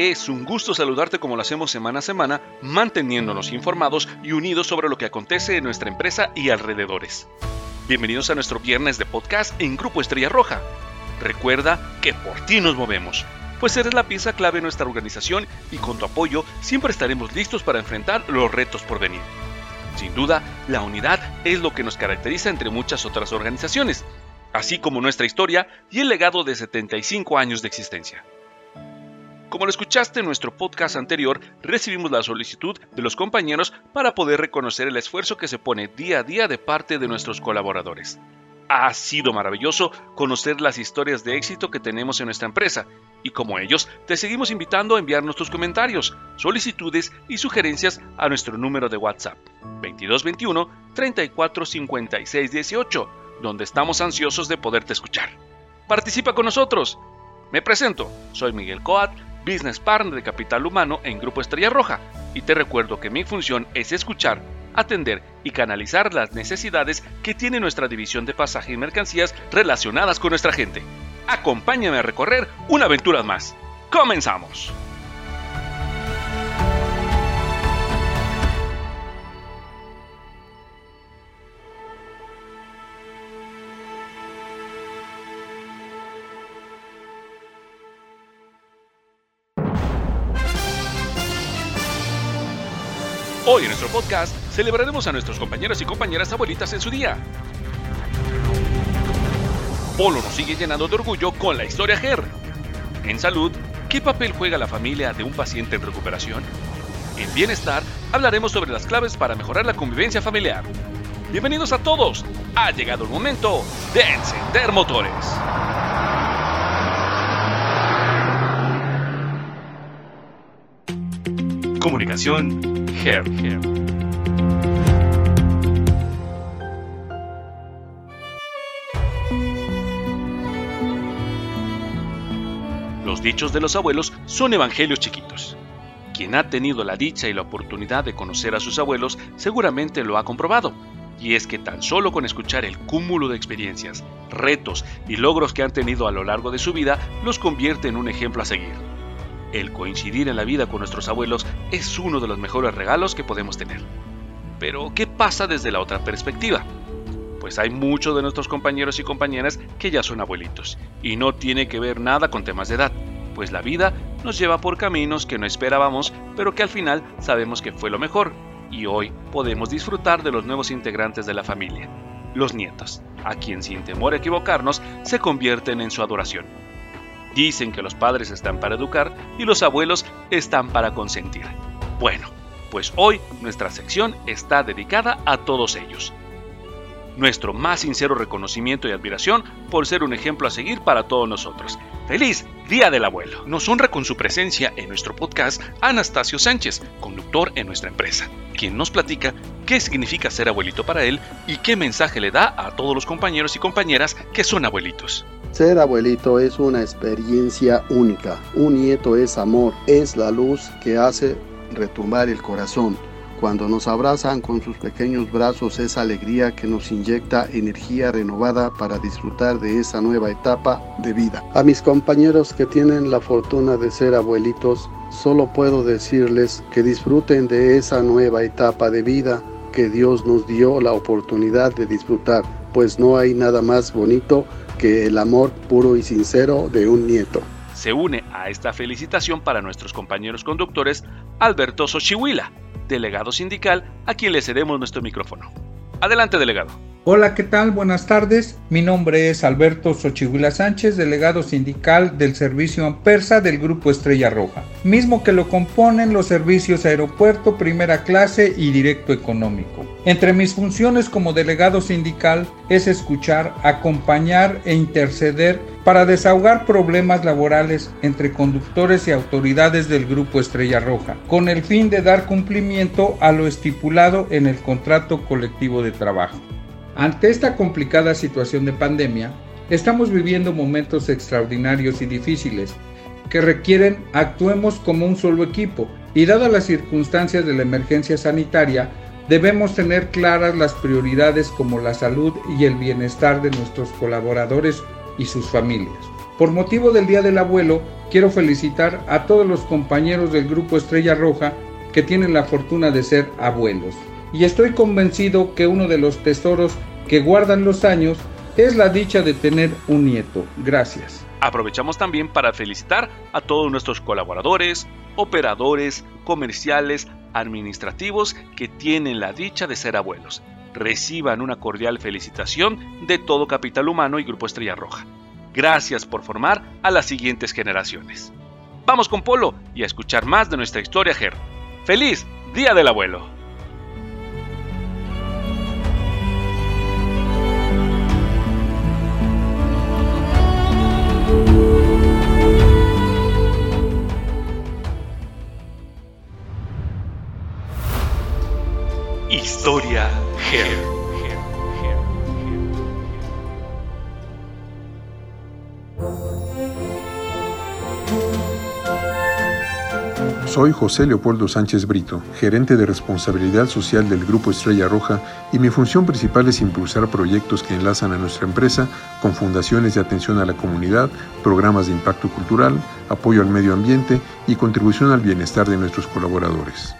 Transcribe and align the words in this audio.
Es 0.00 0.28
un 0.28 0.44
gusto 0.44 0.74
saludarte 0.74 1.18
como 1.18 1.34
lo 1.34 1.42
hacemos 1.42 1.72
semana 1.72 1.98
a 1.98 2.02
semana, 2.02 2.40
manteniéndonos 2.62 3.50
informados 3.50 4.08
y 4.22 4.30
unidos 4.30 4.68
sobre 4.68 4.88
lo 4.88 4.96
que 4.96 5.06
acontece 5.06 5.56
en 5.56 5.64
nuestra 5.64 5.90
empresa 5.90 6.30
y 6.36 6.50
alrededores. 6.50 7.26
Bienvenidos 7.88 8.30
a 8.30 8.36
nuestro 8.36 8.60
viernes 8.60 8.96
de 8.98 9.06
podcast 9.06 9.60
en 9.60 9.76
Grupo 9.76 10.00
Estrella 10.00 10.28
Roja. 10.28 10.62
Recuerda 11.20 11.98
que 12.00 12.14
por 12.14 12.38
ti 12.46 12.60
nos 12.60 12.76
movemos, 12.76 13.26
pues 13.58 13.76
eres 13.76 13.92
la 13.92 14.04
pieza 14.04 14.34
clave 14.34 14.58
en 14.58 14.62
nuestra 14.62 14.86
organización 14.86 15.48
y 15.72 15.78
con 15.78 15.98
tu 15.98 16.04
apoyo 16.04 16.44
siempre 16.60 16.92
estaremos 16.92 17.34
listos 17.34 17.64
para 17.64 17.80
enfrentar 17.80 18.22
los 18.28 18.52
retos 18.52 18.84
por 18.84 19.00
venir. 19.00 19.20
Sin 19.96 20.14
duda, 20.14 20.44
la 20.68 20.80
unidad 20.80 21.18
es 21.44 21.58
lo 21.58 21.74
que 21.74 21.82
nos 21.82 21.96
caracteriza 21.96 22.50
entre 22.50 22.70
muchas 22.70 23.04
otras 23.04 23.32
organizaciones, 23.32 24.04
así 24.52 24.78
como 24.78 25.00
nuestra 25.00 25.26
historia 25.26 25.66
y 25.90 25.98
el 25.98 26.08
legado 26.08 26.44
de 26.44 26.54
75 26.54 27.36
años 27.36 27.62
de 27.62 27.66
existencia. 27.66 28.24
Como 29.48 29.64
lo 29.64 29.70
escuchaste 29.70 30.20
en 30.20 30.26
nuestro 30.26 30.54
podcast 30.54 30.96
anterior, 30.96 31.40
recibimos 31.62 32.10
la 32.10 32.22
solicitud 32.22 32.78
de 32.94 33.02
los 33.02 33.16
compañeros 33.16 33.72
para 33.94 34.14
poder 34.14 34.40
reconocer 34.40 34.88
el 34.88 34.96
esfuerzo 34.98 35.38
que 35.38 35.48
se 35.48 35.58
pone 35.58 35.88
día 35.88 36.20
a 36.20 36.22
día 36.22 36.48
de 36.48 36.58
parte 36.58 36.98
de 36.98 37.08
nuestros 37.08 37.40
colaboradores. 37.40 38.20
Ha 38.68 38.92
sido 38.92 39.32
maravilloso 39.32 39.90
conocer 40.14 40.60
las 40.60 40.76
historias 40.76 41.24
de 41.24 41.38
éxito 41.38 41.70
que 41.70 41.80
tenemos 41.80 42.20
en 42.20 42.26
nuestra 42.26 42.46
empresa 42.46 42.86
y 43.22 43.30
como 43.30 43.58
ellos 43.58 43.88
te 44.06 44.18
seguimos 44.18 44.50
invitando 44.50 44.96
a 44.96 44.98
enviarnos 44.98 45.34
tus 45.34 45.48
comentarios, 45.48 46.14
solicitudes 46.36 47.10
y 47.26 47.38
sugerencias 47.38 48.02
a 48.18 48.28
nuestro 48.28 48.58
número 48.58 48.90
de 48.90 48.98
WhatsApp 48.98 49.38
2221 49.62 50.68
34 50.92 51.64
18, 52.52 53.10
donde 53.40 53.64
estamos 53.64 54.02
ansiosos 54.02 54.46
de 54.46 54.58
poderte 54.58 54.92
escuchar. 54.92 55.30
Participa 55.88 56.34
con 56.34 56.44
nosotros. 56.44 56.98
Me 57.50 57.62
presento, 57.62 58.10
soy 58.32 58.52
Miguel 58.52 58.82
Coat, 58.82 59.10
Business 59.48 59.80
Partner 59.80 60.14
de 60.14 60.22
Capital 60.22 60.66
Humano 60.66 61.00
en 61.04 61.18
Grupo 61.18 61.40
Estrella 61.40 61.70
Roja 61.70 62.00
y 62.34 62.42
te 62.42 62.54
recuerdo 62.54 63.00
que 63.00 63.10
mi 63.10 63.24
función 63.24 63.66
es 63.74 63.92
escuchar 63.92 64.40
atender 64.74 65.22
y 65.42 65.50
canalizar 65.50 66.14
las 66.14 66.32
necesidades 66.32 67.02
que 67.22 67.34
tiene 67.34 67.60
nuestra 67.60 67.88
división 67.88 68.24
de 68.26 68.34
pasaje 68.34 68.72
y 68.72 68.76
mercancías 68.76 69.34
relacionadas 69.50 70.20
con 70.20 70.30
nuestra 70.30 70.52
gente. 70.52 70.82
Acompáñame 71.26 71.98
a 71.98 72.02
recorrer 72.02 72.48
una 72.68 72.84
aventura 72.84 73.22
más. 73.22 73.56
¡Comenzamos! 73.90 74.72
Hoy 93.50 93.62
en 93.62 93.68
nuestro 93.68 93.88
podcast 93.88 94.36
celebraremos 94.52 95.06
a 95.06 95.12
nuestros 95.12 95.38
compañeros 95.38 95.80
y 95.80 95.86
compañeras 95.86 96.30
abuelitas 96.30 96.70
en 96.74 96.82
su 96.82 96.90
día. 96.90 97.16
Polo 99.96 100.20
nos 100.20 100.34
sigue 100.34 100.54
llenando 100.54 100.86
de 100.86 100.96
orgullo 100.96 101.32
con 101.32 101.56
la 101.56 101.64
historia 101.64 101.96
GER. 101.96 102.22
En 103.04 103.18
salud, 103.18 103.50
¿qué 103.88 104.02
papel 104.02 104.32
juega 104.32 104.58
la 104.58 104.66
familia 104.66 105.14
de 105.14 105.24
un 105.24 105.32
paciente 105.32 105.76
en 105.76 105.82
recuperación? 105.82 106.42
En 107.16 107.32
bienestar, 107.32 107.82
hablaremos 108.12 108.52
sobre 108.52 108.70
las 108.70 108.84
claves 108.84 109.16
para 109.16 109.34
mejorar 109.34 109.64
la 109.64 109.72
convivencia 109.72 110.20
familiar. 110.20 110.62
Bienvenidos 111.32 111.72
a 111.72 111.78
todos. 111.78 112.26
Ha 112.54 112.70
llegado 112.72 113.04
el 113.04 113.10
momento 113.10 113.64
de 113.94 114.02
encender 114.02 114.72
motores. 114.72 115.14
Comunicación 121.80 122.77
los 133.18 133.22
dichos 133.24 133.52
de 133.52 133.60
los 133.60 133.74
abuelos 133.74 134.12
son 134.26 134.52
evangelios 134.52 135.00
chiquitos. 135.00 135.56
Quien 136.14 136.36
ha 136.36 136.50
tenido 136.50 136.84
la 136.84 136.96
dicha 136.96 137.28
y 137.28 137.32
la 137.32 137.42
oportunidad 137.42 138.04
de 138.04 138.14
conocer 138.14 138.54
a 138.54 138.60
sus 138.60 138.78
abuelos 138.78 139.18
seguramente 139.36 140.04
lo 140.04 140.18
ha 140.18 140.24
comprobado. 140.24 140.72
Y 141.18 141.34
es 141.34 141.48
que 141.48 141.58
tan 141.58 141.82
solo 141.82 142.12
con 142.12 142.24
escuchar 142.24 142.64
el 142.64 142.78
cúmulo 142.78 143.26
de 143.28 143.36
experiencias, 143.36 144.04
retos 144.30 144.84
y 145.08 145.16
logros 145.16 145.52
que 145.52 145.64
han 145.64 145.72
tenido 145.72 146.06
a 146.06 146.12
lo 146.12 146.22
largo 146.22 146.52
de 146.52 146.58
su 146.58 146.72
vida 146.72 146.98
los 147.24 147.40
convierte 147.40 147.88
en 147.88 147.96
un 147.96 148.08
ejemplo 148.08 148.42
a 148.42 148.44
seguir. 148.44 148.97
El 149.52 149.72
coincidir 149.72 150.28
en 150.28 150.36
la 150.36 150.44
vida 150.44 150.66
con 150.66 150.78
nuestros 150.80 151.08
abuelos 151.08 151.46
es 151.70 151.98
uno 151.98 152.20
de 152.20 152.28
los 152.28 152.38
mejores 152.38 152.74
regalos 152.74 153.14
que 153.14 153.24
podemos 153.24 153.56
tener. 153.56 153.80
Pero, 154.58 154.92
¿qué 154.94 155.06
pasa 155.06 155.46
desde 155.46 155.70
la 155.70 155.80
otra 155.80 156.04
perspectiva? 156.04 156.64
Pues 157.40 157.58
hay 157.58 157.70
muchos 157.70 158.14
de 158.16 158.22
nuestros 158.22 158.48
compañeros 158.48 158.98
y 158.98 159.04
compañeras 159.04 159.58
que 159.78 159.90
ya 159.90 160.02
son 160.02 160.20
abuelitos, 160.20 160.76
y 161.02 161.16
no 161.16 161.34
tiene 161.34 161.68
que 161.68 161.80
ver 161.80 162.00
nada 162.00 162.28
con 162.28 162.44
temas 162.44 162.68
de 162.68 162.74
edad, 162.74 162.92
pues 163.34 163.52
la 163.52 163.62
vida 163.62 163.94
nos 164.24 164.36
lleva 164.36 164.60
por 164.60 164.76
caminos 164.76 165.24
que 165.24 165.38
no 165.38 165.46
esperábamos, 165.46 166.12
pero 166.36 166.54
que 166.54 166.64
al 166.64 166.68
final 166.68 167.04
sabemos 167.20 167.62
que 167.62 167.72
fue 167.72 167.88
lo 167.88 167.98
mejor, 167.98 168.32
y 168.70 168.86
hoy 168.86 169.12
podemos 169.30 169.70
disfrutar 169.70 170.22
de 170.22 170.32
los 170.32 170.44
nuevos 170.44 170.70
integrantes 170.70 171.24
de 171.24 171.34
la 171.34 171.44
familia, 171.44 171.88
los 172.34 172.52
nietos, 172.52 173.00
a 173.24 173.36
quien 173.36 173.62
sin 173.62 173.84
temor 173.84 174.12
a 174.12 174.16
equivocarnos 174.16 174.82
se 175.04 175.20
convierten 175.20 175.80
en 175.80 175.90
su 175.90 176.02
adoración. 176.02 176.67
Dicen 177.38 177.70
que 177.70 177.82
los 177.82 177.94
padres 177.94 178.32
están 178.32 178.58
para 178.58 178.74
educar 178.74 179.14
y 179.38 179.44
los 179.44 179.62
abuelos 179.62 180.04
están 180.28 180.70
para 180.70 180.92
consentir. 180.92 181.44
Bueno, 182.00 182.30
pues 182.68 182.92
hoy 182.96 183.20
nuestra 183.40 183.70
sección 183.70 184.16
está 184.26 184.64
dedicada 184.64 185.20
a 185.24 185.36
todos 185.36 185.76
ellos. 185.76 186.12
Nuestro 187.16 187.54
más 187.54 187.78
sincero 187.78 188.16
reconocimiento 188.16 188.88
y 188.88 188.90
admiración 188.90 189.44
por 189.70 189.86
ser 189.86 190.02
un 190.02 190.14
ejemplo 190.14 190.48
a 190.48 190.50
seguir 190.50 190.80
para 190.80 191.04
todos 191.04 191.28
nosotros. 191.28 191.78
¡Feliz 192.08 192.44
Día 192.68 192.90
del 192.90 193.04
Abuelo! 193.04 193.46
Nos 193.46 193.68
honra 193.68 193.88
con 193.88 194.04
su 194.04 194.16
presencia 194.16 194.72
en 194.74 194.88
nuestro 194.88 195.14
podcast 195.14 195.62
Anastasio 195.80 196.40
Sánchez, 196.40 196.82
conductor 196.98 197.52
en 197.54 197.68
nuestra 197.68 197.88
empresa, 197.88 198.28
quien 198.56 198.76
nos 198.76 198.90
platica 198.90 199.32
qué 199.64 199.78
significa 199.78 200.28
ser 200.32 200.48
abuelito 200.48 200.84
para 200.84 201.04
él 201.04 201.20
y 201.46 201.58
qué 201.58 201.76
mensaje 201.76 202.20
le 202.20 202.32
da 202.32 202.52
a 202.56 202.74
todos 202.74 202.96
los 202.96 203.06
compañeros 203.06 203.54
y 203.54 203.60
compañeras 203.60 204.16
que 204.32 204.42
son 204.42 204.64
abuelitos. 204.64 205.24
Ser 205.52 205.78
abuelito 205.78 206.38
es 206.38 206.58
una 206.58 206.82
experiencia 206.82 207.82
única. 207.90 208.38
Un 208.54 208.74
nieto 208.74 209.16
es 209.16 209.38
amor, 209.38 209.72
es 209.86 210.16
la 210.16 210.30
luz 210.30 210.70
que 210.82 210.96
hace 210.96 211.36
retumbar 211.72 212.28
el 212.28 212.40
corazón. 212.40 212.96
Cuando 213.40 213.68
nos 213.68 213.88
abrazan 213.88 214.40
con 214.40 214.60
sus 214.60 214.76
pequeños 214.78 215.30
brazos 215.30 215.78
es 215.78 215.96
alegría 215.96 216.54
que 216.54 216.66
nos 216.66 216.90
inyecta 216.90 217.48
energía 217.52 218.12
renovada 218.12 218.70
para 218.78 218.98
disfrutar 218.98 219.58
de 219.60 219.78
esa 219.78 220.00
nueva 220.00 220.30
etapa 220.30 220.82
de 220.98 221.12
vida. 221.12 221.42
A 221.54 221.62
mis 221.62 221.80
compañeros 221.80 222.52
que 222.52 222.66
tienen 222.66 223.10
la 223.10 223.20
fortuna 223.20 223.76
de 223.76 223.90
ser 223.90 224.14
abuelitos, 224.14 224.90
solo 225.10 225.52
puedo 225.52 225.84
decirles 225.84 226.62
que 226.72 226.82
disfruten 226.82 227.48
de 227.48 227.78
esa 227.78 228.02
nueva 228.02 228.42
etapa 228.42 228.90
de 228.90 229.02
vida 229.02 229.42
que 229.72 229.88
Dios 229.88 230.26
nos 230.26 230.46
dio 230.46 230.80
la 230.80 230.92
oportunidad 230.92 231.72
de 231.74 231.86
disfrutar, 231.86 232.42
pues 232.72 232.98
no 232.98 233.16
hay 233.16 233.34
nada 233.34 233.62
más 233.62 233.92
bonito 233.92 234.44
que 234.78 235.06
el 235.06 235.18
amor 235.18 235.50
puro 235.50 235.96
y 235.96 236.02
sincero 236.02 236.68
de 236.72 236.88
un 236.88 237.06
nieto. 237.06 237.42
Se 237.74 237.92
une 237.92 238.24
a 238.32 238.48
esta 238.48 238.72
felicitación 238.72 239.40
para 239.40 239.60
nuestros 239.60 239.92
compañeros 239.92 240.44
conductores 240.44 241.04
Alberto 241.38 241.86
Xochihuila, 241.86 242.52
delegado 242.88 243.30
sindical, 243.32 243.84
a 244.06 244.14
quien 244.14 244.32
le 244.32 244.42
cedemos 244.42 244.78
nuestro 244.78 245.02
micrófono. 245.02 245.52
Adelante, 246.00 246.38
delegado. 246.38 246.70
Hola, 247.10 247.34
¿qué 247.34 247.42
tal? 247.42 247.70
Buenas 247.70 248.04
tardes. 248.04 248.58
Mi 248.68 248.82
nombre 248.82 249.30
es 249.30 249.42
Alberto 249.42 249.94
Xochiguila 249.94 250.50
Sánchez, 250.50 250.98
delegado 250.98 251.42
sindical 251.42 252.18
del 252.18 252.36
servicio 252.36 252.84
Ampersa 252.84 253.40
del 253.40 253.56
Grupo 253.56 253.90
Estrella 253.90 254.28
Roja, 254.28 254.62
mismo 254.84 255.24
que 255.24 255.32
lo 255.32 255.48
componen 255.48 256.12
los 256.12 256.26
servicios 256.26 256.84
aeropuerto, 256.84 257.56
primera 257.56 258.04
clase 258.04 258.52
y 258.54 258.72
directo 258.72 259.14
económico. 259.14 259.86
Entre 260.04 260.34
mis 260.34 260.52
funciones 260.52 261.08
como 261.08 261.32
delegado 261.32 261.80
sindical 261.80 262.46
es 262.68 262.86
escuchar, 262.86 263.54
acompañar 263.62 264.60
e 264.66 264.74
interceder 264.74 265.58
para 265.84 266.04
desahogar 266.04 266.66
problemas 266.66 267.24
laborales 267.24 267.90
entre 268.02 268.34
conductores 268.34 269.08
y 269.08 269.12
autoridades 269.12 269.88
del 269.88 270.04
Grupo 270.04 270.40
Estrella 270.40 270.78
Roja, 270.78 271.16
con 271.26 271.48
el 271.48 271.62
fin 271.62 271.88
de 271.88 272.02
dar 272.02 272.26
cumplimiento 272.26 273.16
a 273.22 273.32
lo 273.32 273.46
estipulado 273.46 274.26
en 274.28 274.46
el 274.46 274.56
contrato 274.56 275.24
colectivo 275.24 275.82
de 275.82 275.92
trabajo. 275.92 276.38
Ante 276.98 277.30
esta 277.30 277.54
complicada 277.54 278.12
situación 278.12 278.64
de 278.64 278.72
pandemia, 278.72 279.30
estamos 279.70 280.10
viviendo 280.10 280.52
momentos 280.52 281.08
extraordinarios 281.08 282.02
y 282.02 282.06
difíciles 282.06 282.74
que 283.30 283.40
requieren 283.40 283.98
actuemos 284.12 284.80
como 284.80 285.06
un 285.06 285.14
solo 285.14 285.44
equipo 285.44 285.86
y 286.12 286.26
dadas 286.26 286.50
las 286.50 286.64
circunstancias 286.64 287.46
de 287.46 287.54
la 287.54 287.62
emergencia 287.62 288.18
sanitaria, 288.18 288.90
debemos 289.28 289.76
tener 289.76 290.08
claras 290.08 290.56
las 290.56 290.74
prioridades 290.74 291.50
como 291.50 291.78
la 291.78 291.94
salud 291.94 292.32
y 292.58 292.64
el 292.64 292.74
bienestar 292.74 293.42
de 293.42 293.52
nuestros 293.52 293.90
colaboradores 293.90 294.82
y 295.18 295.26
sus 295.26 295.48
familias. 295.50 295.94
Por 296.36 296.50
motivo 296.50 296.90
del 296.90 297.06
Día 297.06 297.22
del 297.22 297.38
Abuelo, 297.38 297.80
quiero 298.10 298.28
felicitar 298.28 299.04
a 299.06 299.24
todos 299.24 299.46
los 299.46 299.60
compañeros 299.60 300.32
del 300.32 300.48
Grupo 300.48 300.76
Estrella 300.76 301.14
Roja 301.14 301.52
que 301.92 302.02
tienen 302.02 302.34
la 302.34 302.42
fortuna 302.42 302.90
de 302.90 303.04
ser 303.04 303.30
abuelos. 303.38 303.94
Y 304.32 304.44
estoy 304.44 304.72
convencido 304.72 305.54
que 305.54 305.66
uno 305.66 305.88
de 305.88 305.98
los 305.98 306.18
tesoros 306.18 306.72
que 307.08 307.20
guardan 307.20 307.64
los 307.64 307.84
años 307.84 308.18
es 308.56 308.76
la 308.76 308.88
dicha 308.88 309.22
de 309.22 309.34
tener 309.34 309.70
un 309.86 310.04
nieto. 310.04 310.44
Gracias. 310.58 311.24
Aprovechamos 311.40 311.96
también 311.96 312.28
para 312.28 312.52
felicitar 312.52 313.08
a 313.32 313.40
todos 313.40 313.70
nuestros 313.70 314.00
colaboradores, 314.00 314.86
operadores, 315.16 316.04
comerciales, 316.24 317.08
administrativos 317.32 318.34
que 318.56 318.68
tienen 318.68 319.20
la 319.20 319.32
dicha 319.32 319.66
de 319.66 319.76
ser 319.76 319.96
abuelos. 319.96 320.42
Reciban 320.74 321.40
una 321.40 321.56
cordial 321.56 321.98
felicitación 321.98 323.06
de 323.06 323.18
todo 323.18 323.46
Capital 323.46 323.88
Humano 323.88 324.18
y 324.18 324.24
Grupo 324.24 324.46
Estrella 324.46 324.74
Roja. 324.74 325.06
Gracias 325.54 326.04
por 326.04 326.22
formar 326.22 326.62
a 326.82 326.90
las 326.90 327.06
siguientes 327.06 327.52
generaciones. 327.52 328.32
Vamos 328.84 329.08
con 329.08 329.22
Polo 329.22 329.54
y 329.74 329.82
a 329.82 329.86
escuchar 329.86 330.24
más 330.26 330.50
de 330.50 330.56
nuestra 330.56 330.80
historia 330.80 331.14
GER. 331.14 331.34
¡Feliz 331.84 332.26
Día 332.54 332.74
del 332.74 332.88
Abuelo! 332.88 333.37
Historia 349.68 350.08
GER. 350.50 350.78
Soy 360.46 360.72
José 360.72 361.04
Leopoldo 361.06 361.48
Sánchez 361.48 361.86
Brito, 361.86 362.22
gerente 362.40 362.78
de 362.78 362.86
responsabilidad 362.86 363.66
social 363.66 364.08
del 364.08 364.24
Grupo 364.24 364.52
Estrella 364.52 364.88
Roja 364.88 365.20
y 365.52 365.58
mi 365.58 365.68
función 365.68 366.06
principal 366.06 366.48
es 366.48 366.62
impulsar 366.62 367.06
proyectos 367.08 367.62
que 367.62 367.74
enlazan 367.74 368.12
a 368.12 368.16
nuestra 368.16 368.46
empresa 368.46 368.88
con 369.20 369.34
fundaciones 369.34 369.96
de 369.96 370.00
atención 370.00 370.38
a 370.38 370.46
la 370.46 370.54
comunidad, 370.54 371.10
programas 371.44 371.88
de 371.88 371.92
impacto 371.92 372.30
cultural, 372.30 372.82
apoyo 373.10 373.42
al 373.42 373.48
medio 373.48 373.74
ambiente 373.74 374.18
y 374.46 374.54
contribución 374.54 375.12
al 375.12 375.20
bienestar 375.20 375.68
de 375.68 375.76
nuestros 375.76 376.06
colaboradores. 376.06 376.94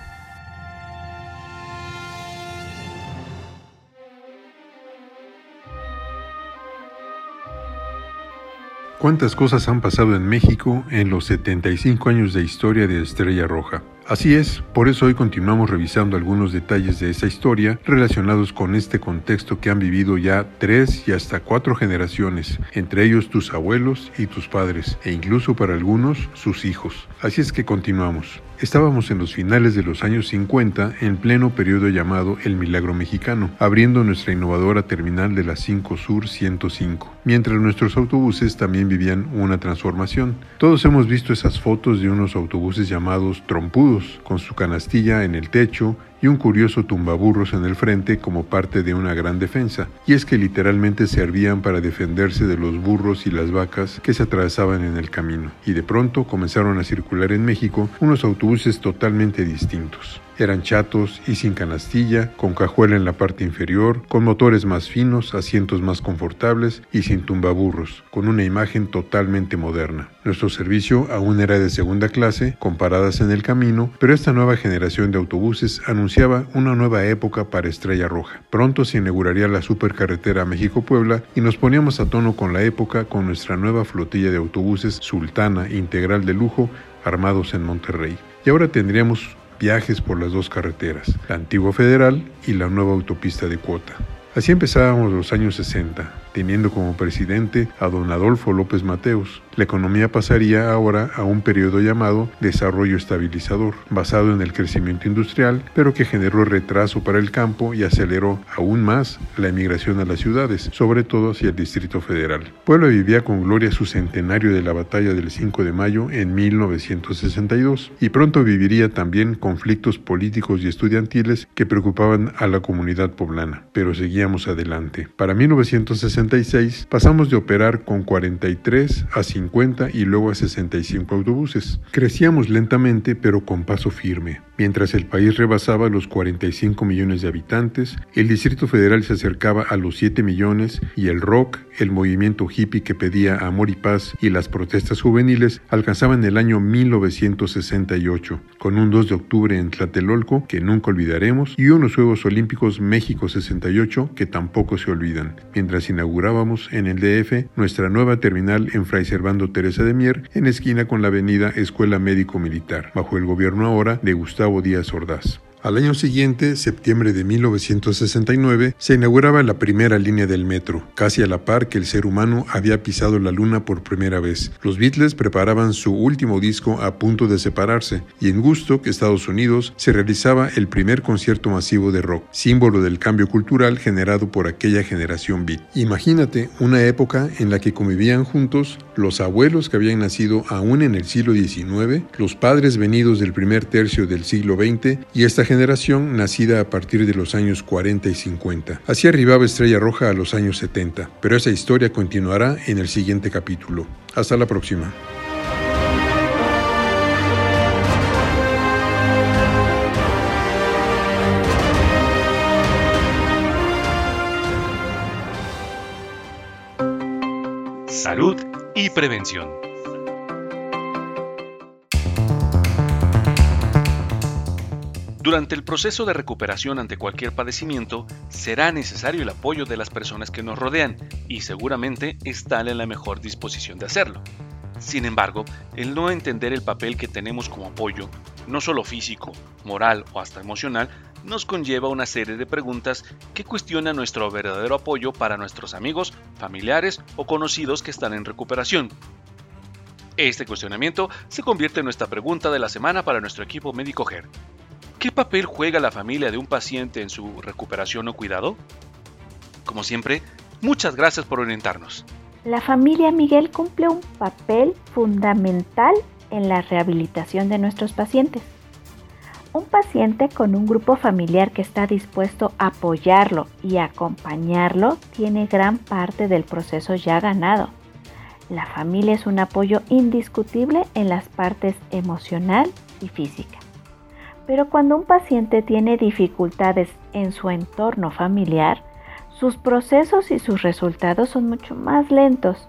¿Cuántas 8.98 9.36
cosas 9.36 9.68
han 9.68 9.80
pasado 9.80 10.16
en 10.16 10.26
México 10.26 10.84
en 10.90 11.08
los 11.08 11.26
75 11.26 12.08
años 12.08 12.34
de 12.34 12.42
historia 12.42 12.88
de 12.88 13.00
Estrella 13.00 13.46
Roja? 13.46 13.80
Así 14.08 14.34
es, 14.34 14.64
por 14.74 14.88
eso 14.88 15.06
hoy 15.06 15.14
continuamos 15.14 15.70
revisando 15.70 16.16
algunos 16.16 16.52
detalles 16.52 16.98
de 16.98 17.10
esa 17.10 17.28
historia 17.28 17.78
relacionados 17.84 18.52
con 18.52 18.74
este 18.74 18.98
contexto 18.98 19.60
que 19.60 19.70
han 19.70 19.78
vivido 19.78 20.18
ya 20.18 20.48
tres 20.58 21.06
y 21.06 21.12
hasta 21.12 21.38
cuatro 21.38 21.76
generaciones, 21.76 22.58
entre 22.72 23.04
ellos 23.04 23.30
tus 23.30 23.54
abuelos 23.54 24.10
y 24.18 24.26
tus 24.26 24.48
padres, 24.48 24.98
e 25.04 25.12
incluso 25.12 25.54
para 25.54 25.74
algunos 25.74 26.28
sus 26.34 26.64
hijos. 26.64 27.08
Así 27.20 27.40
es 27.40 27.52
que 27.52 27.64
continuamos. 27.64 28.42
Estábamos 28.60 29.12
en 29.12 29.18
los 29.18 29.34
finales 29.34 29.76
de 29.76 29.84
los 29.84 30.02
años 30.02 30.26
50 30.26 30.94
en 31.00 31.16
pleno 31.18 31.50
periodo 31.50 31.88
llamado 31.90 32.38
El 32.42 32.56
Milagro 32.56 32.92
Mexicano, 32.92 33.50
abriendo 33.60 34.02
nuestra 34.02 34.32
innovadora 34.32 34.82
terminal 34.82 35.36
de 35.36 35.44
la 35.44 35.54
5 35.54 35.96
Sur 35.96 36.28
105, 36.28 37.08
mientras 37.22 37.60
nuestros 37.60 37.96
autobuses 37.96 38.56
también 38.56 38.88
vivían 38.88 39.28
una 39.32 39.60
transformación. 39.60 40.34
Todos 40.58 40.84
hemos 40.84 41.06
visto 41.06 41.32
esas 41.32 41.60
fotos 41.60 42.00
de 42.00 42.10
unos 42.10 42.34
autobuses 42.34 42.88
llamados 42.88 43.44
trompudos, 43.46 44.18
con 44.24 44.40
su 44.40 44.56
canastilla 44.56 45.22
en 45.22 45.36
el 45.36 45.50
techo 45.50 45.96
y 46.20 46.26
un 46.26 46.36
curioso 46.36 46.84
tumbaburros 46.84 47.52
en 47.52 47.64
el 47.64 47.76
frente 47.76 48.18
como 48.18 48.44
parte 48.44 48.82
de 48.82 48.94
una 48.94 49.14
gran 49.14 49.38
defensa, 49.38 49.88
y 50.06 50.14
es 50.14 50.24
que 50.24 50.38
literalmente 50.38 51.06
servían 51.06 51.62
para 51.62 51.80
defenderse 51.80 52.46
de 52.46 52.56
los 52.56 52.76
burros 52.76 53.26
y 53.26 53.30
las 53.30 53.50
vacas 53.50 54.00
que 54.02 54.14
se 54.14 54.24
atravesaban 54.24 54.84
en 54.84 54.96
el 54.96 55.10
camino, 55.10 55.50
y 55.64 55.72
de 55.72 55.82
pronto 55.82 56.24
comenzaron 56.24 56.78
a 56.78 56.84
circular 56.84 57.32
en 57.32 57.44
México 57.44 57.88
unos 58.00 58.24
autobuses 58.24 58.80
totalmente 58.80 59.44
distintos. 59.44 60.20
Eran 60.38 60.62
chatos 60.62 61.20
y 61.26 61.34
sin 61.34 61.54
canastilla, 61.54 62.32
con 62.36 62.54
cajuela 62.54 62.94
en 62.94 63.04
la 63.04 63.12
parte 63.12 63.42
inferior, 63.42 64.06
con 64.06 64.22
motores 64.22 64.64
más 64.64 64.88
finos, 64.88 65.34
asientos 65.34 65.82
más 65.82 66.00
confortables 66.00 66.82
y 66.92 67.02
sin 67.02 67.22
tumbaburros, 67.22 68.04
con 68.12 68.28
una 68.28 68.44
imagen 68.44 68.86
totalmente 68.86 69.56
moderna. 69.56 70.10
Nuestro 70.24 70.48
servicio 70.48 71.08
aún 71.10 71.40
era 71.40 71.58
de 71.58 71.70
segunda 71.70 72.08
clase, 72.08 72.56
con 72.60 72.76
paradas 72.76 73.20
en 73.20 73.32
el 73.32 73.42
camino, 73.42 73.90
pero 73.98 74.14
esta 74.14 74.32
nueva 74.32 74.56
generación 74.56 75.10
de 75.10 75.18
autobuses 75.18 75.82
anunciaba 75.86 76.46
una 76.54 76.76
nueva 76.76 77.04
época 77.04 77.50
para 77.50 77.68
Estrella 77.68 78.06
Roja. 78.06 78.42
Pronto 78.50 78.84
se 78.84 78.98
inauguraría 78.98 79.48
la 79.48 79.62
supercarretera 79.62 80.44
México-Puebla 80.44 81.24
y 81.34 81.40
nos 81.40 81.56
poníamos 81.56 81.98
a 81.98 82.10
tono 82.10 82.36
con 82.36 82.52
la 82.52 82.62
época 82.62 83.06
con 83.06 83.26
nuestra 83.26 83.56
nueva 83.56 83.84
flotilla 83.84 84.30
de 84.30 84.36
autobuses 84.36 84.98
Sultana 85.00 85.68
integral 85.68 86.24
de 86.24 86.34
lujo 86.34 86.70
armados 87.04 87.54
en 87.54 87.64
Monterrey. 87.64 88.16
Y 88.44 88.50
ahora 88.50 88.68
tendríamos 88.68 89.37
viajes 89.58 90.00
por 90.00 90.20
las 90.20 90.32
dos 90.32 90.48
carreteras, 90.48 91.14
la 91.28 91.36
antigua 91.36 91.72
federal 91.72 92.22
y 92.46 92.52
la 92.52 92.68
nueva 92.68 92.92
autopista 92.92 93.46
de 93.46 93.58
cuota. 93.58 93.94
Así 94.34 94.52
empezábamos 94.52 95.12
los 95.12 95.32
años 95.32 95.56
60, 95.56 96.12
teniendo 96.38 96.70
como 96.70 96.96
presidente 96.96 97.66
a 97.80 97.88
don 97.88 98.12
Adolfo 98.12 98.52
López 98.52 98.84
Mateos. 98.84 99.42
La 99.56 99.64
economía 99.64 100.12
pasaría 100.12 100.70
ahora 100.70 101.10
a 101.16 101.24
un 101.24 101.40
periodo 101.40 101.80
llamado 101.80 102.30
desarrollo 102.38 102.96
estabilizador, 102.96 103.74
basado 103.90 104.32
en 104.32 104.40
el 104.40 104.52
crecimiento 104.52 105.08
industrial, 105.08 105.64
pero 105.74 105.92
que 105.92 106.04
generó 106.04 106.44
retraso 106.44 107.02
para 107.02 107.18
el 107.18 107.32
campo 107.32 107.74
y 107.74 107.82
aceleró 107.82 108.38
aún 108.56 108.84
más 108.84 109.18
la 109.36 109.48
emigración 109.48 109.98
a 109.98 110.04
las 110.04 110.20
ciudades, 110.20 110.70
sobre 110.72 111.02
todo 111.02 111.32
hacia 111.32 111.48
el 111.48 111.56
Distrito 111.56 112.00
Federal. 112.00 112.52
Puebla 112.64 112.86
vivía 112.86 113.24
con 113.24 113.42
gloria 113.42 113.72
su 113.72 113.84
centenario 113.84 114.52
de 114.52 114.62
la 114.62 114.72
batalla 114.72 115.14
del 115.14 115.32
5 115.32 115.64
de 115.64 115.72
mayo 115.72 116.08
en 116.12 116.36
1962 116.36 117.90
y 118.00 118.10
pronto 118.10 118.44
viviría 118.44 118.90
también 118.90 119.34
conflictos 119.34 119.98
políticos 119.98 120.60
y 120.62 120.68
estudiantiles 120.68 121.48
que 121.56 121.66
preocupaban 121.66 122.32
a 122.38 122.46
la 122.46 122.60
comunidad 122.60 123.10
poblana, 123.10 123.64
pero 123.72 123.92
seguíamos 123.92 124.46
adelante. 124.46 125.08
Para 125.16 125.34
1960 126.28 126.88
pasamos 126.88 127.30
de 127.30 127.36
operar 127.36 127.84
con 127.84 128.02
43 128.02 129.06
a 129.12 129.22
50 129.22 129.90
y 129.92 130.04
luego 130.04 130.30
a 130.30 130.34
65 130.34 131.14
autobuses. 131.14 131.80
Crecíamos 131.90 132.48
lentamente 132.48 133.16
pero 133.16 133.44
con 133.44 133.64
paso 133.64 133.90
firme. 133.90 134.47
Mientras 134.58 134.92
el 134.94 135.06
país 135.06 135.36
rebasaba 135.36 135.88
los 135.88 136.08
45 136.08 136.84
millones 136.84 137.22
de 137.22 137.28
habitantes, 137.28 137.96
el 138.14 138.26
Distrito 138.26 138.66
Federal 138.66 139.04
se 139.04 139.12
acercaba 139.12 139.62
a 139.62 139.76
los 139.76 139.96
7 139.98 140.24
millones 140.24 140.80
y 140.96 141.06
el 141.06 141.20
rock, 141.20 141.58
el 141.78 141.92
movimiento 141.92 142.48
hippie 142.50 142.82
que 142.82 142.96
pedía 142.96 143.36
amor 143.36 143.70
y 143.70 143.76
paz 143.76 144.16
y 144.20 144.30
las 144.30 144.48
protestas 144.48 145.00
juveniles 145.00 145.62
alcanzaban 145.68 146.24
el 146.24 146.36
año 146.36 146.58
1968, 146.58 148.40
con 148.58 148.78
un 148.78 148.90
2 148.90 149.08
de 149.10 149.14
octubre 149.14 149.56
en 149.56 149.70
Tlatelolco 149.70 150.44
que 150.48 150.60
nunca 150.60 150.90
olvidaremos 150.90 151.54
y 151.56 151.68
unos 151.68 151.94
Juegos 151.94 152.24
Olímpicos 152.24 152.80
México 152.80 153.28
68 153.28 154.10
que 154.16 154.26
tampoco 154.26 154.76
se 154.76 154.90
olvidan, 154.90 155.36
mientras 155.54 155.88
inaugurábamos 155.88 156.68
en 156.72 156.88
el 156.88 156.98
DF 156.98 157.46
nuestra 157.54 157.90
nueva 157.90 158.18
terminal 158.18 158.70
en 158.72 158.86
Fray 158.86 159.04
Servando 159.04 159.52
Teresa 159.52 159.84
de 159.84 159.94
Mier 159.94 160.28
en 160.34 160.48
esquina 160.48 160.88
con 160.88 161.00
la 161.00 161.08
avenida 161.08 161.50
Escuela 161.50 162.00
Médico 162.00 162.40
Militar, 162.40 162.90
bajo 162.96 163.16
el 163.16 163.24
gobierno 163.24 163.64
ahora 163.64 164.00
de 164.02 164.14
Gustavo 164.14 164.47
Díaz 164.62 164.94
Ordaz. 164.94 165.47
Al 165.60 165.76
año 165.76 165.92
siguiente, 165.92 166.54
septiembre 166.54 167.12
de 167.12 167.24
1969, 167.24 168.74
se 168.78 168.94
inauguraba 168.94 169.42
la 169.42 169.58
primera 169.58 169.98
línea 169.98 170.28
del 170.28 170.44
metro, 170.44 170.86
casi 170.94 171.22
a 171.22 171.26
la 171.26 171.44
par 171.44 171.68
que 171.68 171.78
el 171.78 171.86
ser 171.86 172.06
humano 172.06 172.46
había 172.48 172.84
pisado 172.84 173.18
la 173.18 173.32
luna 173.32 173.64
por 173.64 173.82
primera 173.82 174.20
vez. 174.20 174.52
Los 174.62 174.78
Beatles 174.78 175.16
preparaban 175.16 175.72
su 175.72 175.92
último 175.92 176.38
disco 176.38 176.80
a 176.80 176.98
punto 176.98 177.26
de 177.26 177.40
separarse, 177.40 178.02
y 178.20 178.28
en 178.28 178.40
Gusto, 178.40 178.80
Estados 178.84 179.28
Unidos, 179.28 179.74
se 179.76 179.92
realizaba 179.92 180.48
el 180.54 180.68
primer 180.68 181.02
concierto 181.02 181.50
masivo 181.50 181.90
de 181.90 182.02
rock, 182.02 182.24
símbolo 182.30 182.80
del 182.80 183.00
cambio 183.00 183.26
cultural 183.26 183.78
generado 183.78 184.30
por 184.30 184.46
aquella 184.46 184.84
generación 184.84 185.44
beat. 185.44 185.60
Imagínate 185.74 186.50
una 186.60 186.84
época 186.84 187.28
en 187.38 187.50
la 187.50 187.58
que 187.58 187.74
convivían 187.74 188.24
juntos 188.24 188.78
los 188.94 189.20
abuelos 189.20 189.68
que 189.68 189.76
habían 189.76 190.00
nacido 190.00 190.44
aún 190.48 190.82
en 190.82 190.94
el 190.94 191.04
siglo 191.04 191.32
XIX, 191.32 192.04
los 192.16 192.34
padres 192.34 192.76
venidos 192.76 193.20
del 193.20 193.32
primer 193.32 193.64
tercio 193.64 194.06
del 194.06 194.24
siglo 194.24 194.56
XX 194.56 194.98
y 195.14 195.24
esta 195.24 195.44
generación 195.48 196.14
nacida 196.14 196.60
a 196.60 196.68
partir 196.68 197.06
de 197.06 197.14
los 197.14 197.34
años 197.34 197.62
40 197.62 198.10
y 198.10 198.14
50. 198.14 198.82
Así 198.86 199.08
arribaba 199.08 199.46
Estrella 199.46 199.78
Roja 199.78 200.10
a 200.10 200.12
los 200.12 200.34
años 200.34 200.58
70, 200.58 201.08
pero 201.22 201.36
esa 201.36 201.48
historia 201.48 201.90
continuará 201.90 202.58
en 202.66 202.76
el 202.76 202.86
siguiente 202.86 203.30
capítulo. 203.30 203.86
Hasta 204.14 204.36
la 204.36 204.44
próxima. 204.44 204.92
Salud 217.86 218.36
y 218.74 218.90
prevención. 218.90 219.67
Durante 225.28 225.54
el 225.54 225.62
proceso 225.62 226.06
de 226.06 226.14
recuperación 226.14 226.78
ante 226.78 226.96
cualquier 226.96 227.32
padecimiento, 227.32 228.06
será 228.30 228.72
necesario 228.72 229.20
el 229.20 229.28
apoyo 229.28 229.66
de 229.66 229.76
las 229.76 229.90
personas 229.90 230.30
que 230.30 230.42
nos 230.42 230.58
rodean 230.58 230.96
y 231.28 231.42
seguramente 231.42 232.16
están 232.24 232.66
en 232.66 232.78
la 232.78 232.86
mejor 232.86 233.20
disposición 233.20 233.78
de 233.78 233.84
hacerlo. 233.84 234.22
Sin 234.78 235.04
embargo, 235.04 235.44
el 235.76 235.94
no 235.94 236.10
entender 236.10 236.54
el 236.54 236.62
papel 236.62 236.96
que 236.96 237.08
tenemos 237.08 237.50
como 237.50 237.66
apoyo, 237.66 238.08
no 238.46 238.62
solo 238.62 238.84
físico, 238.84 239.32
moral 239.66 240.06
o 240.14 240.20
hasta 240.20 240.40
emocional, 240.40 240.88
nos 241.24 241.44
conlleva 241.44 241.88
una 241.88 242.06
serie 242.06 242.38
de 242.38 242.46
preguntas 242.46 243.04
que 243.34 243.44
cuestionan 243.44 243.96
nuestro 243.96 244.30
verdadero 244.30 244.76
apoyo 244.76 245.12
para 245.12 245.36
nuestros 245.36 245.74
amigos, 245.74 246.14
familiares 246.38 247.02
o 247.16 247.26
conocidos 247.26 247.82
que 247.82 247.90
están 247.90 248.14
en 248.14 248.24
recuperación. 248.24 248.88
Este 250.16 250.46
cuestionamiento 250.46 251.10
se 251.28 251.42
convierte 251.42 251.80
en 251.80 251.84
nuestra 251.84 252.06
pregunta 252.06 252.50
de 252.50 252.60
la 252.60 252.70
semana 252.70 253.04
para 253.04 253.20
nuestro 253.20 253.44
equipo 253.44 253.74
médico 253.74 254.06
GER. 254.06 254.26
¿Qué 254.98 255.12
papel 255.12 255.44
juega 255.44 255.78
la 255.78 255.92
familia 255.92 256.32
de 256.32 256.38
un 256.38 256.46
paciente 256.46 257.02
en 257.02 257.08
su 257.08 257.40
recuperación 257.40 258.08
o 258.08 258.14
cuidado? 258.14 258.56
Como 259.64 259.84
siempre, 259.84 260.22
muchas 260.60 260.96
gracias 260.96 261.24
por 261.24 261.38
orientarnos. 261.38 262.04
La 262.44 262.60
familia 262.60 263.12
Miguel 263.12 263.50
cumple 263.50 263.88
un 263.88 264.00
papel 264.18 264.74
fundamental 264.92 265.94
en 266.32 266.48
la 266.48 266.62
rehabilitación 266.62 267.48
de 267.48 267.58
nuestros 267.58 267.92
pacientes. 267.92 268.42
Un 269.52 269.66
paciente 269.66 270.28
con 270.28 270.56
un 270.56 270.66
grupo 270.66 270.96
familiar 270.96 271.52
que 271.52 271.62
está 271.62 271.86
dispuesto 271.86 272.52
a 272.58 272.68
apoyarlo 272.68 273.46
y 273.62 273.76
acompañarlo 273.76 274.98
tiene 275.16 275.46
gran 275.46 275.78
parte 275.78 276.26
del 276.26 276.42
proceso 276.42 276.96
ya 276.96 277.20
ganado. 277.20 277.70
La 278.50 278.66
familia 278.66 279.14
es 279.14 279.26
un 279.26 279.38
apoyo 279.38 279.80
indiscutible 279.90 280.82
en 280.94 281.08
las 281.08 281.28
partes 281.28 281.76
emocional 281.92 282.68
y 283.00 283.08
física. 283.08 283.58
Pero 284.48 284.70
cuando 284.70 284.96
un 284.96 285.04
paciente 285.04 285.60
tiene 285.60 285.98
dificultades 285.98 286.88
en 287.12 287.32
su 287.32 287.50
entorno 287.50 288.10
familiar, 288.10 288.82
sus 289.28 289.58
procesos 289.58 290.30
y 290.30 290.38
sus 290.38 290.62
resultados 290.62 291.28
son 291.28 291.50
mucho 291.50 291.74
más 291.74 292.10
lentos, 292.10 292.66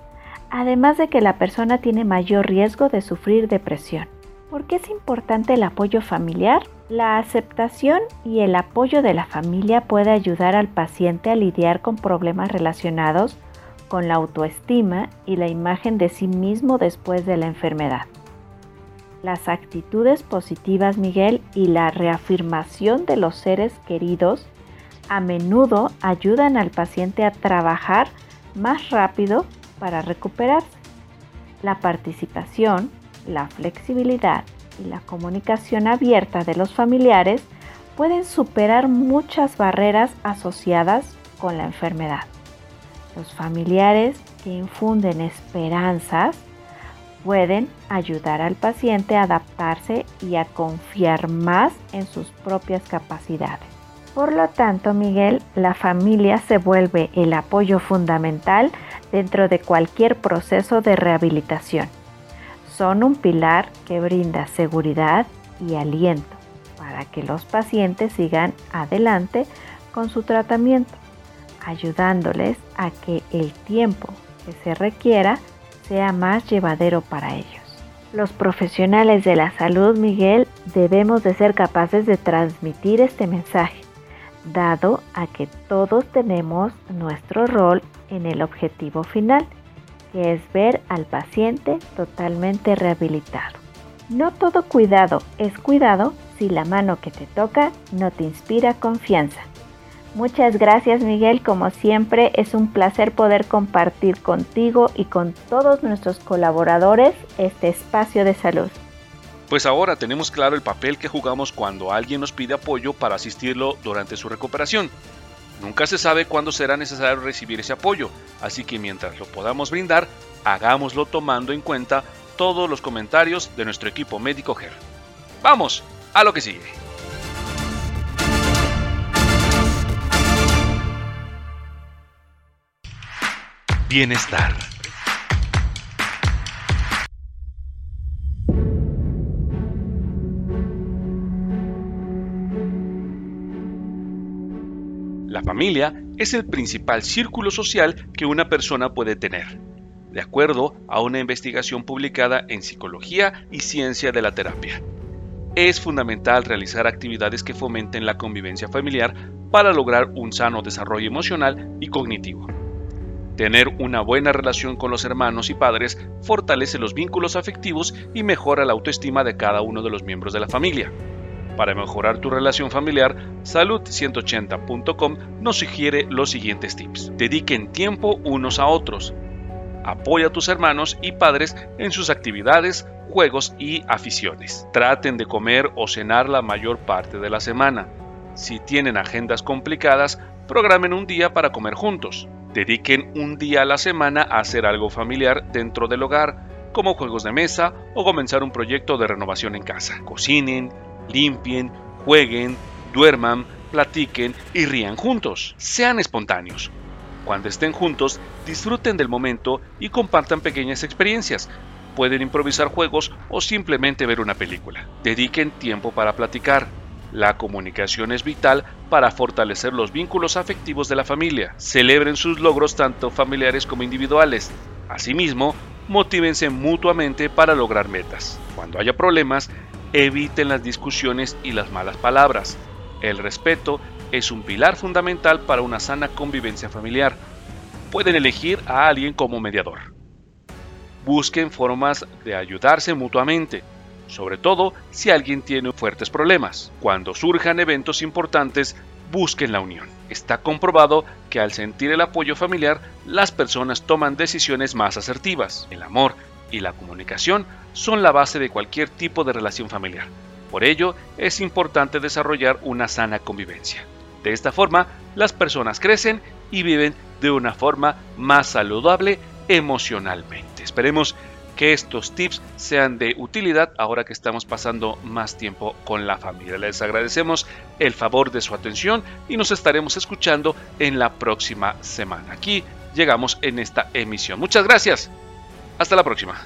además 0.49 0.97
de 0.97 1.07
que 1.07 1.21
la 1.21 1.37
persona 1.37 1.77
tiene 1.77 2.03
mayor 2.03 2.47
riesgo 2.47 2.89
de 2.89 2.99
sufrir 2.99 3.47
depresión. 3.47 4.09
¿Por 4.49 4.65
qué 4.65 4.75
es 4.75 4.89
importante 4.89 5.53
el 5.53 5.63
apoyo 5.63 6.01
familiar? 6.01 6.63
La 6.89 7.17
aceptación 7.17 8.01
y 8.25 8.41
el 8.41 8.57
apoyo 8.57 9.01
de 9.01 9.13
la 9.13 9.25
familia 9.25 9.79
puede 9.79 10.11
ayudar 10.11 10.57
al 10.57 10.67
paciente 10.67 11.29
a 11.29 11.35
lidiar 11.37 11.79
con 11.79 11.95
problemas 11.95 12.51
relacionados 12.51 13.37
con 13.87 14.09
la 14.09 14.15
autoestima 14.15 15.09
y 15.25 15.37
la 15.37 15.47
imagen 15.47 15.97
de 15.97 16.09
sí 16.09 16.27
mismo 16.27 16.77
después 16.77 17.25
de 17.25 17.37
la 17.37 17.47
enfermedad. 17.47 18.01
Las 19.23 19.49
actitudes 19.49 20.23
positivas, 20.23 20.97
Miguel, 20.97 21.41
y 21.53 21.67
la 21.67 21.91
reafirmación 21.91 23.05
de 23.05 23.17
los 23.17 23.35
seres 23.35 23.73
queridos 23.87 24.45
a 25.09 25.19
menudo 25.19 25.91
ayudan 26.01 26.55
al 26.55 26.69
paciente 26.69 27.25
a 27.25 27.31
trabajar 27.31 28.07
más 28.55 28.91
rápido 28.91 29.45
para 29.79 30.01
recuperarse. 30.01 30.67
La 31.63 31.79
participación, 31.79 32.89
la 33.27 33.47
flexibilidad 33.47 34.43
y 34.81 34.87
la 34.87 35.01
comunicación 35.01 35.87
abierta 35.87 36.43
de 36.43 36.55
los 36.55 36.73
familiares 36.73 37.43
pueden 37.97 38.23
superar 38.23 38.87
muchas 38.87 39.57
barreras 39.57 40.11
asociadas 40.23 41.17
con 41.39 41.57
la 41.57 41.65
enfermedad. 41.65 42.23
Los 43.17 43.33
familiares 43.33 44.17
que 44.43 44.53
infunden 44.53 45.19
esperanzas 45.19 46.37
pueden 47.23 47.69
ayudar 47.89 48.41
al 48.41 48.55
paciente 48.55 49.15
a 49.15 49.23
adaptarse 49.23 50.05
y 50.21 50.35
a 50.35 50.45
confiar 50.45 51.29
más 51.29 51.73
en 51.93 52.05
sus 52.05 52.27
propias 52.43 52.83
capacidades. 52.83 53.67
Por 54.13 54.33
lo 54.33 54.49
tanto, 54.49 54.93
Miguel, 54.93 55.41
la 55.55 55.73
familia 55.73 56.39
se 56.39 56.57
vuelve 56.57 57.09
el 57.13 57.31
apoyo 57.33 57.79
fundamental 57.79 58.71
dentro 59.11 59.47
de 59.47 59.59
cualquier 59.59 60.15
proceso 60.15 60.81
de 60.81 60.95
rehabilitación. 60.95 61.87
Son 62.75 63.03
un 63.03 63.15
pilar 63.15 63.69
que 63.85 63.99
brinda 63.99 64.47
seguridad 64.47 65.25
y 65.59 65.75
aliento 65.75 66.35
para 66.77 67.05
que 67.05 67.23
los 67.23 67.45
pacientes 67.45 68.13
sigan 68.13 68.53
adelante 68.71 69.45
con 69.93 70.09
su 70.09 70.23
tratamiento, 70.23 70.93
ayudándoles 71.65 72.57
a 72.77 72.89
que 72.91 73.21
el 73.31 73.51
tiempo 73.51 74.09
que 74.45 74.53
se 74.63 74.73
requiera 74.73 75.39
sea 75.89 76.13
más 76.13 76.49
llevadero 76.49 77.01
para 77.01 77.35
ellos. 77.35 77.59
Los 78.13 78.31
profesionales 78.31 79.25
de 79.25 79.35
la 79.35 79.51
salud, 79.57 79.97
Miguel, 79.97 80.47
debemos 80.73 81.23
de 81.23 81.33
ser 81.33 81.53
capaces 81.53 82.05
de 82.05 82.15
transmitir 82.15 83.01
este 83.01 83.27
mensaje, 83.27 83.81
dado 84.53 85.01
a 85.13 85.27
que 85.27 85.47
todos 85.67 86.05
tenemos 86.05 86.71
nuestro 86.89 87.45
rol 87.45 87.81
en 88.09 88.25
el 88.25 88.41
objetivo 88.41 89.03
final, 89.03 89.45
que 90.11 90.33
es 90.33 90.41
ver 90.53 90.81
al 90.89 91.05
paciente 91.05 91.77
totalmente 91.97 92.75
rehabilitado. 92.75 93.57
No 94.09 94.31
todo 94.31 94.63
cuidado 94.63 95.21
es 95.37 95.57
cuidado 95.59 96.13
si 96.39 96.49
la 96.49 96.65
mano 96.65 96.99
que 96.99 97.11
te 97.11 97.27
toca 97.27 97.71
no 97.91 98.09
te 98.09 98.23
inspira 98.23 98.73
confianza. 98.73 99.41
Muchas 100.15 100.57
gracias 100.57 101.01
Miguel, 101.01 101.41
como 101.41 101.69
siempre 101.69 102.31
es 102.33 102.53
un 102.53 102.73
placer 102.73 103.11
poder 103.11 103.45
compartir 103.45 104.21
contigo 104.21 104.89
y 104.95 105.05
con 105.05 105.33
todos 105.49 105.83
nuestros 105.83 106.17
colaboradores 106.19 107.13
este 107.37 107.69
espacio 107.69 108.25
de 108.25 108.33
salud. 108.33 108.69
Pues 109.49 109.65
ahora 109.65 109.95
tenemos 109.95 110.31
claro 110.31 110.55
el 110.55 110.61
papel 110.61 110.97
que 110.97 111.07
jugamos 111.07 111.51
cuando 111.51 111.91
alguien 111.91 112.21
nos 112.21 112.31
pide 112.31 112.55
apoyo 112.55 112.93
para 112.93 113.15
asistirlo 113.15 113.77
durante 113.83 114.17
su 114.17 114.29
recuperación. 114.29 114.89
Nunca 115.61 115.87
se 115.87 115.97
sabe 115.97 116.25
cuándo 116.25 116.51
será 116.51 116.77
necesario 116.77 117.21
recibir 117.21 117.59
ese 117.59 117.73
apoyo, 117.73 118.09
así 118.41 118.63
que 118.63 118.79
mientras 118.79 119.19
lo 119.19 119.25
podamos 119.25 119.71
brindar, 119.71 120.07
hagámoslo 120.43 121.05
tomando 121.05 121.51
en 121.51 121.61
cuenta 121.61 122.03
todos 122.37 122.69
los 122.69 122.81
comentarios 122.81 123.51
de 123.57 123.65
nuestro 123.65 123.89
equipo 123.89 124.19
médico 124.19 124.55
GER. 124.55 124.71
Vamos 125.43 125.83
a 126.13 126.23
lo 126.23 126.33
que 126.33 126.41
sigue. 126.41 126.88
Bienestar. 133.89 134.53
La 145.25 145.41
familia 145.41 145.95
es 146.17 146.35
el 146.35 146.45
principal 146.45 147.01
círculo 147.01 147.49
social 147.49 147.95
que 148.13 148.27
una 148.27 148.47
persona 148.47 148.93
puede 148.93 149.15
tener, 149.15 149.59
de 150.11 150.21
acuerdo 150.21 150.75
a 150.87 151.01
una 151.01 151.17
investigación 151.17 151.83
publicada 151.83 152.45
en 152.47 152.61
Psicología 152.61 153.47
y 153.49 153.61
Ciencia 153.61 154.11
de 154.11 154.21
la 154.21 154.35
Terapia. 154.35 154.83
Es 155.55 155.81
fundamental 155.81 156.43
realizar 156.43 156.85
actividades 156.85 157.43
que 157.43 157.55
fomenten 157.55 158.05
la 158.05 158.19
convivencia 158.19 158.67
familiar 158.67 159.15
para 159.49 159.73
lograr 159.73 160.11
un 160.13 160.31
sano 160.31 160.61
desarrollo 160.61 161.07
emocional 161.07 161.75
y 161.79 161.87
cognitivo. 161.87 162.58
Tener 163.39 163.69
una 163.79 164.01
buena 164.01 164.33
relación 164.33 164.75
con 164.75 164.91
los 164.91 165.05
hermanos 165.05 165.49
y 165.49 165.53
padres 165.53 165.97
fortalece 166.21 166.77
los 166.77 166.93
vínculos 166.93 167.37
afectivos 167.37 167.95
y 168.13 168.21
mejora 168.23 168.65
la 168.65 168.73
autoestima 168.73 169.23
de 169.23 169.37
cada 169.37 169.61
uno 169.61 169.81
de 169.81 169.89
los 169.89 170.03
miembros 170.03 170.33
de 170.33 170.41
la 170.41 170.49
familia. 170.49 170.91
Para 171.55 171.73
mejorar 171.73 172.17
tu 172.17 172.29
relación 172.29 172.69
familiar, 172.69 173.15
salud180.com 173.45 175.17
nos 175.39 175.57
sugiere 175.57 176.05
los 176.09 176.31
siguientes 176.31 176.75
tips. 176.75 177.13
Dediquen 177.15 177.71
tiempo 177.71 178.19
unos 178.25 178.59
a 178.59 178.65
otros. 178.65 179.13
Apoya 179.85 180.27
a 180.27 180.33
tus 180.33 180.49
hermanos 180.49 180.97
y 181.01 181.13
padres 181.13 181.55
en 181.77 181.93
sus 181.93 182.09
actividades, 182.09 182.89
juegos 183.09 183.55
y 183.57 183.83
aficiones. 183.87 184.67
Traten 184.73 185.15
de 185.15 185.25
comer 185.25 185.71
o 185.77 185.87
cenar 185.87 186.27
la 186.27 186.41
mayor 186.41 186.79
parte 186.79 187.19
de 187.19 187.29
la 187.29 187.39
semana. 187.39 187.87
Si 188.33 188.59
tienen 188.59 188.97
agendas 188.97 189.43
complicadas, 189.43 190.19
programen 190.45 190.91
un 190.91 191.07
día 191.07 191.33
para 191.33 191.53
comer 191.53 191.75
juntos. 191.75 192.27
Dediquen 192.53 193.11
un 193.15 193.37
día 193.37 193.61
a 193.61 193.65
la 193.65 193.77
semana 193.77 194.21
a 194.21 194.39
hacer 194.39 194.65
algo 194.65 194.89
familiar 194.89 195.51
dentro 195.51 195.87
del 195.87 196.01
hogar, 196.01 196.71
como 196.73 196.95
juegos 196.95 197.23
de 197.23 197.31
mesa 197.31 197.73
o 197.93 198.03
comenzar 198.03 198.41
un 198.41 198.51
proyecto 198.51 198.97
de 198.97 199.07
renovación 199.07 199.55
en 199.55 199.63
casa. 199.63 200.01
Cocinen, 200.03 200.69
limpien, 201.09 201.71
jueguen, 202.05 202.57
duerman, 202.93 203.45
platiquen 203.71 204.33
y 204.53 204.65
rían 204.65 204.95
juntos. 204.95 205.53
Sean 205.57 205.99
espontáneos. 205.99 206.71
Cuando 207.23 207.49
estén 207.49 207.71
juntos, 207.71 208.19
disfruten 208.47 208.97
del 208.97 209.09
momento 209.09 209.61
y 209.79 209.89
compartan 209.89 210.41
pequeñas 210.41 210.83
experiencias. 210.83 211.49
Pueden 211.95 212.21
improvisar 212.21 212.69
juegos 212.69 213.11
o 213.29 213.41
simplemente 213.41 214.07
ver 214.07 214.21
una 214.21 214.33
película. 214.33 214.87
Dediquen 215.03 215.51
tiempo 215.51 215.91
para 215.91 216.13
platicar. 216.13 216.78
La 217.11 217.37
comunicación 217.37 218.11
es 218.11 218.23
vital 218.23 218.65
para 218.89 219.11
fortalecer 219.11 219.73
los 219.73 219.91
vínculos 219.91 220.37
afectivos 220.37 220.87
de 220.89 220.95
la 220.95 221.03
familia. 221.03 221.53
Celebren 221.57 222.15
sus 222.15 222.39
logros 222.39 222.75
tanto 222.75 223.09
familiares 223.09 223.65
como 223.65 223.83
individuales. 223.83 224.51
Asimismo, 224.89 225.55
motívense 225.87 226.49
mutuamente 226.49 227.29
para 227.29 227.55
lograr 227.55 227.89
metas. 227.89 228.39
Cuando 228.55 228.79
haya 228.79 228.95
problemas, 228.95 229.49
eviten 229.91 230.49
las 230.49 230.61
discusiones 230.61 231.35
y 231.43 231.51
las 231.51 231.71
malas 231.71 231.97
palabras. 231.97 232.57
El 233.01 233.17
respeto 233.17 233.81
es 234.11 234.31
un 234.31 234.43
pilar 234.43 234.75
fundamental 234.75 235.39
para 235.41 235.63
una 235.63 235.79
sana 235.79 236.09
convivencia 236.09 236.69
familiar. 236.69 237.15
Pueden 237.91 238.15
elegir 238.15 238.59
a 238.67 238.87
alguien 238.87 239.13
como 239.13 239.39
mediador. 239.39 239.93
Busquen 241.05 241.49
formas 241.49 242.05
de 242.23 242.35
ayudarse 242.35 242.93
mutuamente, 242.93 243.63
sobre 244.09 244.37
todo 244.37 244.73
si 244.91 245.11
alguien 245.11 245.41
tiene 245.41 245.71
fuertes 245.71 246.09
problemas. 246.09 246.71
Cuando 246.81 247.13
surjan 247.13 247.59
eventos 247.59 248.01
importantes, 248.01 248.75
busquen 249.11 249.51
la 249.51 249.61
unión. 249.61 249.87
Está 250.09 250.39
comprobado 250.39 251.05
que 251.29 251.39
al 251.39 251.53
sentir 251.53 251.91
el 251.91 252.01
apoyo 252.01 252.35
familiar, 252.35 252.81
las 253.05 253.31
personas 253.31 253.83
toman 253.83 254.17
decisiones 254.17 254.75
más 254.75 254.97
asertivas. 254.97 255.67
El 255.69 255.83
amor 255.83 256.15
y 256.51 256.59
la 256.59 256.73
comunicación 256.73 257.45
son 257.73 258.01
la 258.01 258.11
base 258.11 258.39
de 258.39 258.49
cualquier 258.49 258.89
tipo 258.89 259.23
de 259.23 259.33
relación 259.33 259.69
familiar. 259.69 260.07
Por 260.51 260.63
ello, 260.63 260.95
es 261.17 261.39
importante 261.41 261.99
desarrollar 261.99 262.59
una 262.63 262.87
sana 262.87 263.19
convivencia. 263.19 263.85
De 264.23 264.33
esta 264.33 264.51
forma, 264.51 264.87
las 265.15 265.31
personas 265.31 265.79
crecen 265.79 266.21
y 266.51 266.63
viven 266.63 266.95
de 267.21 267.31
una 267.31 267.53
forma 267.53 267.97
más 268.17 268.47
saludable 268.47 269.19
emocionalmente. 269.47 270.63
Esperemos 270.63 271.15
que 271.59 271.73
estos 271.73 272.15
tips 272.15 272.41
sean 272.55 272.97
de 272.97 273.15
utilidad 273.17 273.73
ahora 273.77 274.05
que 274.05 274.13
estamos 274.13 274.45
pasando 274.45 274.97
más 275.03 275.35
tiempo 275.35 275.75
con 275.83 276.07
la 276.07 276.17
familia. 276.17 276.57
Les 276.57 276.81
agradecemos 276.81 277.45
el 277.79 277.91
favor 277.91 278.31
de 278.31 278.39
su 278.39 278.55
atención 278.55 279.03
y 279.27 279.35
nos 279.35 279.51
estaremos 279.51 279.97
escuchando 279.97 280.55
en 280.79 280.97
la 280.97 281.11
próxima 281.15 281.75
semana. 281.81 282.31
Aquí 282.31 282.63
llegamos 282.95 283.37
en 283.41 283.59
esta 283.59 283.89
emisión. 283.93 284.39
Muchas 284.39 284.63
gracias. 284.63 285.09
Hasta 285.77 285.97
la 285.97 286.03
próxima. 286.05 286.41